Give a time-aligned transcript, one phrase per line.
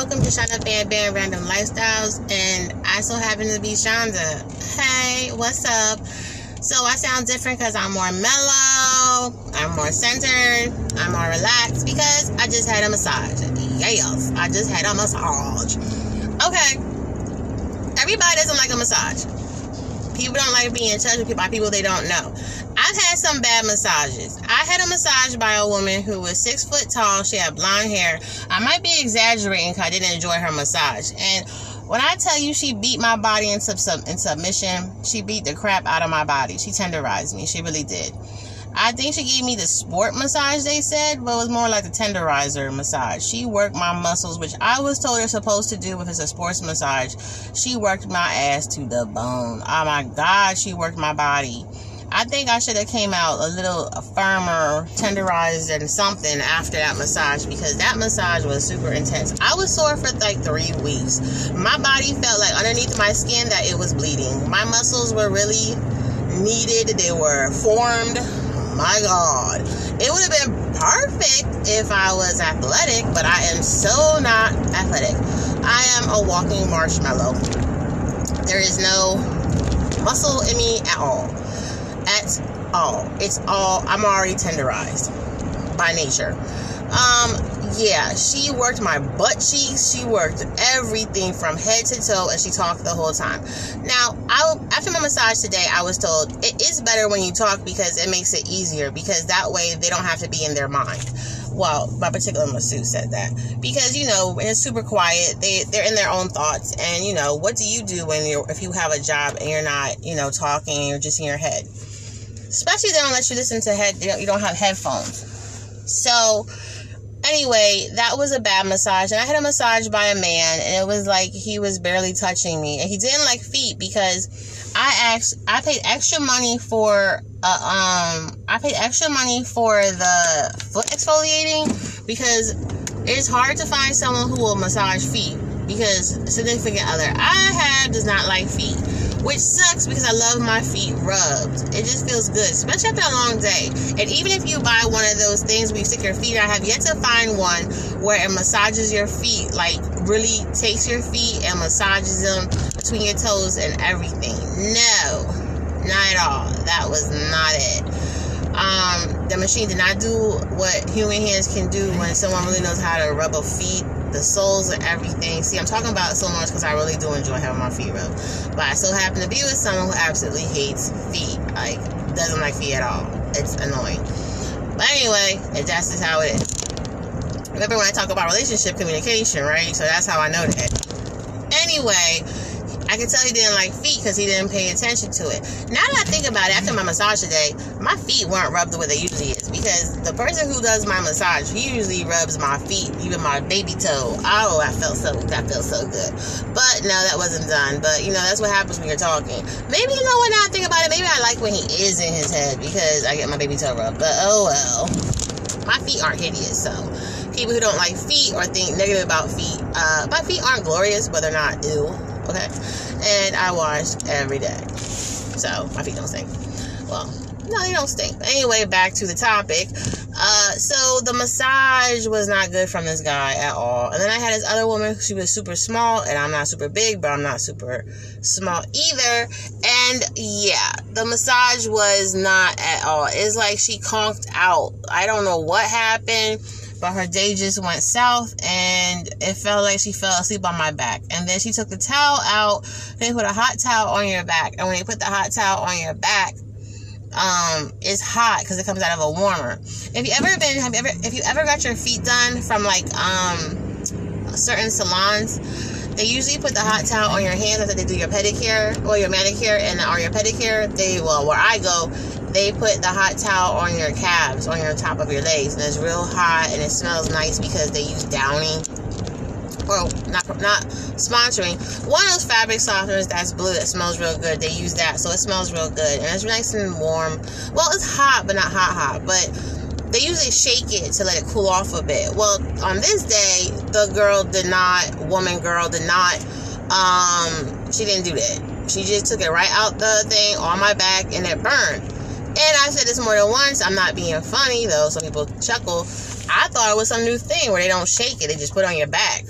[0.00, 4.40] welcome to Shanda Bam Bam Random Lifestyles, and I so happen to be Shanda.
[4.80, 6.00] Hey, what's up?
[6.64, 12.30] So I sound different because I'm more mellow, I'm more centered, I'm more relaxed because
[12.40, 13.44] I just had a massage.
[13.76, 15.76] Yes, I just had a massage.
[15.76, 16.80] Okay,
[18.00, 19.28] everybody doesn't like a massage.
[20.16, 22.32] People don't like being touched by people they don't know.
[22.80, 24.40] I've had some bad massages.
[24.48, 27.22] I had a massage by a woman who was six foot tall.
[27.24, 28.18] She had blonde hair.
[28.48, 31.12] I might be exaggerating because I didn't enjoy her massage.
[31.12, 31.46] And
[31.86, 35.54] when I tell you she beat my body into, sub- in submission, she beat the
[35.54, 36.56] crap out of my body.
[36.56, 37.44] She tenderized me.
[37.46, 38.12] She really did.
[38.74, 41.84] I think she gave me the sport massage, they said, but it was more like
[41.84, 43.22] the tenderizer massage.
[43.22, 46.26] She worked my muscles, which I was told you're supposed to do if it's a
[46.26, 47.14] sports massage.
[47.54, 49.60] She worked my ass to the bone.
[49.60, 51.66] Oh my God, she worked my body.
[52.12, 56.96] I think I should have came out a little firmer, tenderized, and something after that
[56.98, 59.32] massage because that massage was super intense.
[59.40, 61.50] I was sore for like three weeks.
[61.54, 64.50] My body felt like underneath my skin that it was bleeding.
[64.50, 65.78] My muscles were really
[66.42, 66.98] needed.
[66.98, 68.18] They were formed.
[68.74, 69.60] My God,
[70.00, 75.14] it would have been perfect if I was athletic, but I am so not athletic.
[75.62, 77.34] I am a walking marshmallow.
[78.46, 79.16] There is no
[80.02, 81.28] muscle in me at all
[82.18, 83.08] at all.
[83.20, 85.08] It's all, I'm already tenderized
[85.76, 86.36] by nature.
[86.90, 87.30] Um,
[87.78, 89.94] yeah, she worked my butt cheeks.
[89.94, 90.44] She worked
[90.74, 93.42] everything from head to toe, and she talked the whole time.
[93.86, 97.64] Now, I after my massage today, I was told it is better when you talk
[97.64, 100.68] because it makes it easier because that way they don't have to be in their
[100.68, 101.04] mind.
[101.52, 103.30] Well, my particular masseuse said that
[103.60, 107.14] because you know when it's super quiet, they they're in their own thoughts, and you
[107.14, 110.04] know what do you do when you're if you have a job and you're not
[110.04, 111.68] you know talking, you're just in your head
[112.50, 115.24] especially they don't let you listen to head you don't have headphones.
[115.86, 116.46] So
[117.28, 119.12] anyway that was a bad massage.
[119.12, 122.12] And i had a massage by a man and it was like he was barely
[122.12, 122.80] touching me.
[122.80, 128.44] And he didn't like feet because i asked i paid extra money for uh, um
[128.46, 132.54] i paid extra money for the foot exfoliating because
[133.08, 135.36] it's hard to find someone who will massage feet
[135.66, 137.06] because significant other.
[137.14, 138.76] I have does not like feet
[139.22, 141.74] which sucks because I love my feet rubbed.
[141.74, 143.68] It just feels good, especially after a long day.
[144.00, 146.46] And even if you buy one of those things where you stick your feet, I
[146.46, 147.64] have yet to find one
[148.00, 149.78] where it massages your feet, like
[150.08, 154.36] really takes your feet and massages them between your toes and everything.
[154.72, 155.26] No,
[155.84, 156.48] not at all.
[156.64, 157.89] That was not it.
[158.54, 160.12] Um, the machine did not do
[160.56, 164.22] what human hands can do when someone really knows how to rub a feet the
[164.22, 165.42] soles and everything.
[165.42, 168.16] See, I'm talking about so much because I really do enjoy having my feet rubbed.
[168.56, 171.38] But I still happen to be with someone who absolutely hates feet.
[171.54, 171.78] Like,
[172.14, 173.06] doesn't like feet at all.
[173.38, 174.02] It's annoying.
[174.76, 177.50] But anyway, that's just how it is.
[177.52, 179.74] Remember when I talk about relationship communication, right?
[179.74, 180.70] So that's how I know that.
[181.62, 182.22] Anyway,
[182.90, 185.38] I can tell he didn't like feet because he didn't pay attention to it.
[185.70, 188.82] Now that I think about it, after my massage today, my feet weren't rubbed the
[188.82, 192.58] way they usually is because the person who does my massage, he usually rubs my
[192.66, 194.18] feet, even my baby toe.
[194.26, 196.10] Oh, I felt so that felt so good.
[196.50, 197.78] But no, that wasn't done.
[197.78, 199.38] But you know, that's what happens when you're talking.
[199.70, 202.02] Maybe you know what now I think about it, maybe I like when he is
[202.02, 204.02] in his head because I get my baby toe rubbed.
[204.02, 204.90] But oh well.
[205.62, 206.74] My feet aren't hideous, so
[207.30, 211.06] people who don't like feet or think negative about feet, uh, my feet aren't glorious,
[211.06, 212.48] but they're not ew okay?
[213.02, 214.60] And I wash every day.
[214.76, 216.28] So my feet don't stink.
[216.88, 217.06] Well,
[217.48, 218.18] no, they don't stink.
[218.18, 219.68] But anyway, back to the topic.
[220.22, 223.90] Uh, so the massage was not good from this guy at all.
[223.90, 226.68] And then I had this other woman, she was super small, and I'm not super
[226.68, 227.84] big, but I'm not super
[228.20, 229.28] small either.
[229.64, 233.06] And yeah, the massage was not at all.
[233.08, 234.74] It's like she conked out.
[234.90, 236.40] I don't know what happened
[236.80, 240.72] but her day just went south and it felt like she fell asleep on my
[240.72, 241.02] back.
[241.10, 242.64] And then she took the towel out,
[242.98, 244.54] they put a hot towel on your back.
[244.58, 246.34] And when they put the hot towel on your back,
[247.12, 249.58] um, it's hot because it comes out of a warmer.
[249.62, 252.62] If you ever been, have you ever, if you ever got your feet done from
[252.62, 253.84] like, um,
[254.36, 255.38] certain salons,
[255.96, 258.96] they usually put the hot towel on your hands after they do your pedicure or
[258.96, 260.74] your manicure and or your pedicure.
[260.74, 261.90] They well, where I go,
[262.32, 265.62] they put the hot towel on your calves, on your top of your legs, and
[265.62, 268.62] it's real hot and it smells nice because they use Downy.
[269.66, 270.62] Well, not not
[270.98, 271.54] sponsoring.
[271.86, 274.40] One of those fabric softeners that's blue that smells real good.
[274.40, 277.18] They use that, so it smells real good and it's nice and warm.
[277.54, 279.06] Well, it's hot, but not hot hot.
[279.06, 279.30] But
[279.92, 282.14] they usually shake it to let it cool off a bit.
[282.14, 286.14] Well, on this day, the girl did not, woman girl did not,
[286.70, 288.70] um, she didn't do that.
[288.70, 291.89] She just took it right out the thing on my back and it burned.
[292.30, 293.64] And I said this more than once.
[293.64, 294.88] I'm not being funny though.
[294.88, 295.80] Some people chuckle.
[296.30, 298.64] I thought it was some new thing where they don't shake it; they just put
[298.64, 299.24] it on your back.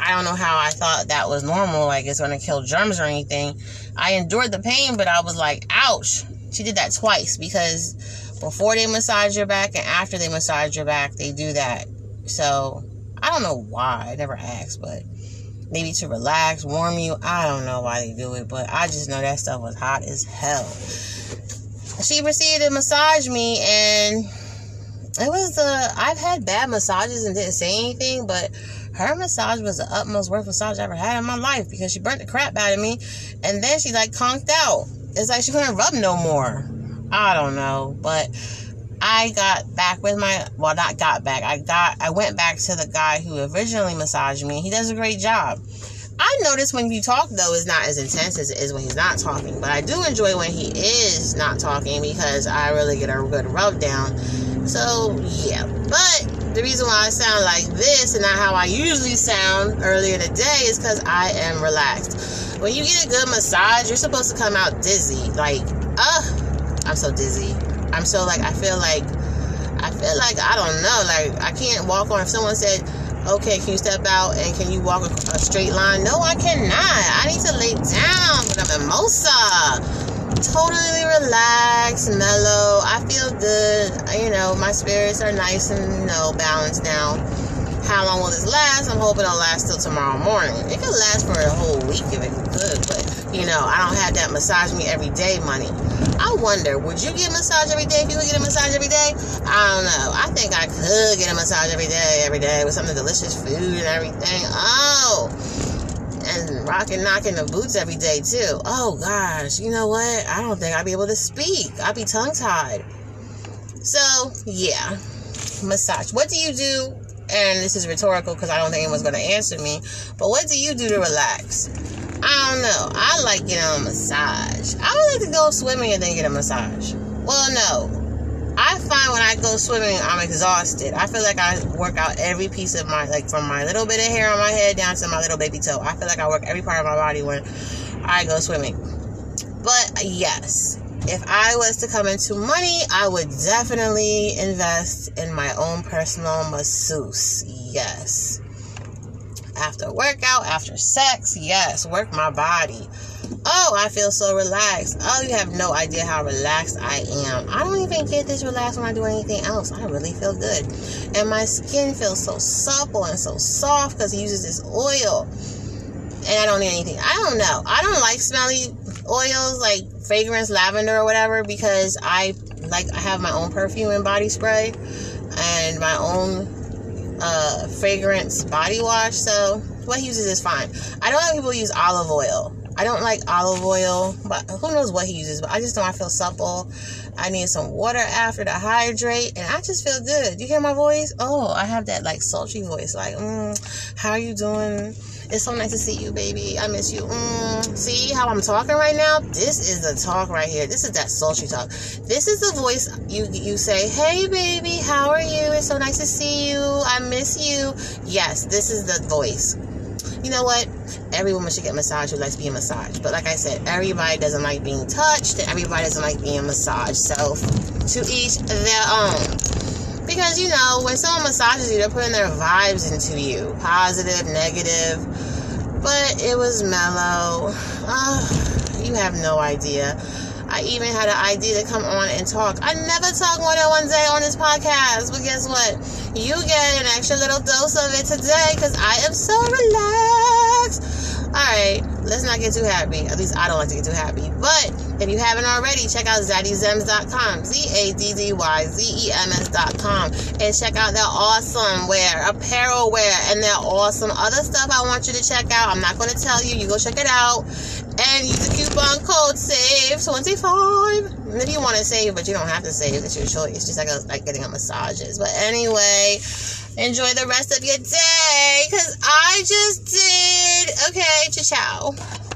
[0.00, 3.04] I don't know how I thought that was normal, like it's gonna kill germs or
[3.04, 3.60] anything.
[3.96, 6.24] I endured the pain, but I was like, ouch.
[6.52, 10.84] She did that twice because before they massage your back and after they massage your
[10.84, 11.86] back, they do that.
[12.26, 12.82] So
[13.20, 14.08] I don't know why.
[14.12, 15.02] I never asked, but
[15.70, 17.16] maybe to relax, warm you.
[17.22, 20.02] I don't know why they do it, but I just know that stuff was hot
[20.02, 20.64] as hell.
[22.02, 24.24] She proceeded to massage me, and
[25.20, 28.50] it was uh I've had bad massages and didn't say anything, but
[28.94, 31.98] her massage was the utmost worst massage I ever had in my life because she
[31.98, 32.98] burnt the crap out of me,
[33.42, 34.86] and then she like conked out.
[35.16, 36.70] It's like she couldn't rub no more.
[37.10, 38.28] I don't know, but
[39.00, 41.42] I got back with my well, not got back.
[41.42, 44.60] I got I went back to the guy who originally massaged me.
[44.60, 45.58] He does a great job.
[46.18, 48.96] I notice when you talk though is not as intense as it is when he's
[48.96, 53.08] not talking, but I do enjoy when he is not talking because I really get
[53.08, 54.18] a good rub down.
[54.66, 59.14] So yeah, but the reason why I sound like this and not how I usually
[59.14, 62.58] sound earlier today is because I am relaxed.
[62.60, 65.62] When you get a good massage, you're supposed to come out dizzy, like
[65.98, 66.22] uh
[66.86, 67.54] I'm so dizzy.
[67.92, 69.04] I'm so like I feel like
[69.80, 70.98] I feel like I don't know.
[71.06, 72.20] Like I can't walk on.
[72.20, 72.82] If someone said,
[73.28, 76.72] "Okay, can you step out and can you walk a straight line?" No, I cannot.
[76.74, 78.48] I need to lay down.
[78.48, 79.80] But I'm mimosa.
[80.38, 82.80] Totally relaxed, mellow.
[82.84, 83.92] I feel good.
[84.22, 87.16] You know, my spirits are nice and you know balanced now.
[87.84, 88.90] How long will this last?
[88.90, 90.54] I'm hoping it'll last till tomorrow morning.
[90.70, 92.77] It could last for a whole week if it could, but
[93.32, 95.68] you know, I don't have that massage me every day money.
[96.18, 98.74] I wonder, would you get a massage every day if you could get a massage
[98.74, 99.12] every day?
[99.44, 100.08] I don't know.
[100.14, 103.56] I think I could get a massage every day, every day with some delicious food
[103.56, 104.40] and everything.
[104.52, 105.28] Oh,
[106.28, 108.60] and rocking, knocking the boots every day too.
[108.64, 110.26] Oh gosh, you know what?
[110.26, 111.72] I don't think I'd be able to speak.
[111.80, 112.84] I'd be tongue tied.
[113.82, 114.96] So yeah,
[115.64, 116.12] massage.
[116.12, 116.94] What do you do?
[117.30, 119.80] And this is rhetorical because I don't think anyone's going to answer me.
[120.16, 121.68] But what do you do to relax?
[122.30, 122.92] I don't know.
[122.94, 124.74] I like getting a massage.
[124.74, 126.92] I would like to go swimming and then get a massage.
[126.92, 128.54] Well, no.
[128.58, 130.92] I find when I go swimming, I'm exhausted.
[130.92, 133.98] I feel like I work out every piece of my, like from my little bit
[133.98, 135.78] of hair on my head down to my little baby toe.
[135.80, 137.42] I feel like I work every part of my body when
[138.04, 138.76] I go swimming.
[139.62, 145.54] But yes, if I was to come into money, I would definitely invest in my
[145.54, 147.44] own personal masseuse.
[147.72, 148.42] Yes
[149.58, 151.36] after workout, after sex.
[151.38, 152.88] Yes, work my body.
[153.44, 154.98] Oh, I feel so relaxed.
[155.00, 157.48] Oh, you have no idea how relaxed I am.
[157.48, 159.72] I don't even get this relaxed when I do anything else.
[159.72, 160.64] I really feel good.
[161.16, 165.28] And my skin feels so supple and so soft because he uses this oil.
[166.28, 166.98] And I don't need anything.
[166.98, 167.62] I don't know.
[167.66, 168.74] I don't like smelly
[169.08, 172.34] oils like fragrance, lavender, or whatever because I
[172.68, 174.72] like I have my own perfume and body spray
[175.38, 176.57] and my own
[177.20, 179.14] uh, fragrance body wash.
[179.14, 180.70] So what he uses is fine.
[181.02, 182.54] I don't know people use olive oil.
[182.76, 185.40] I don't like olive oil, but who knows what he uses.
[185.40, 186.70] But I just know I feel supple.
[187.16, 190.38] I need some water after to hydrate, and I just feel good.
[190.38, 191.12] Do you hear my voice?
[191.18, 194.94] Oh, I have that like sultry voice, like, mm, how are you doing?
[195.30, 196.58] It's so nice to see you, baby.
[196.58, 197.02] I miss you.
[197.02, 197.76] Mm.
[197.76, 199.18] See how I'm talking right now?
[199.20, 200.66] This is the talk right here.
[200.66, 201.68] This is that sultry talk.
[201.68, 205.52] This is the voice you you say, "Hey, baby, how are you?
[205.52, 206.60] It's so nice to see you.
[206.60, 207.74] I miss you."
[208.06, 209.58] Yes, this is the voice.
[210.24, 210.66] You know what?
[211.12, 213.02] Every woman should get massaged who likes being massaged.
[213.02, 216.96] But like I said, everybody doesn't like being touched, everybody doesn't like being massaged.
[216.96, 219.68] So, to each their own.
[220.08, 225.04] Because, you know, when someone massages you, they're putting their vibes into you positive, negative.
[225.88, 227.48] But it was mellow.
[227.48, 228.20] Oh, ah,
[228.84, 229.96] you have no idea.
[230.44, 232.58] I even had an idea to come on and talk.
[232.60, 235.80] I never talk more than one day on this podcast, but guess what?
[236.12, 241.24] You get an extra little dose of it today because I am so relaxed.
[241.28, 243.08] All right, let's not get too happy.
[243.08, 244.28] At least I don't like to get too happy.
[244.36, 244.68] But
[245.00, 247.44] if you haven't already, check out zaddyzems.com.
[247.44, 250.12] Z-A-D-D-Y-Z-E-M-S.com.
[250.42, 255.06] And check out their awesome wear, apparel wear, and their awesome other stuff I want
[255.06, 255.68] you to check out.
[255.68, 256.56] I'm not going to tell you.
[256.56, 257.44] You go check it out.
[257.98, 261.42] And use the coupon code SAVE25.
[261.42, 263.04] If you want to save, but you don't have to save.
[263.04, 263.54] It's your choice.
[263.56, 265.18] It's just like, a, like getting a massages.
[265.18, 266.18] But anyway,
[266.78, 270.70] enjoy the rest of your day because I just did.
[270.90, 271.94] Okay, ciao.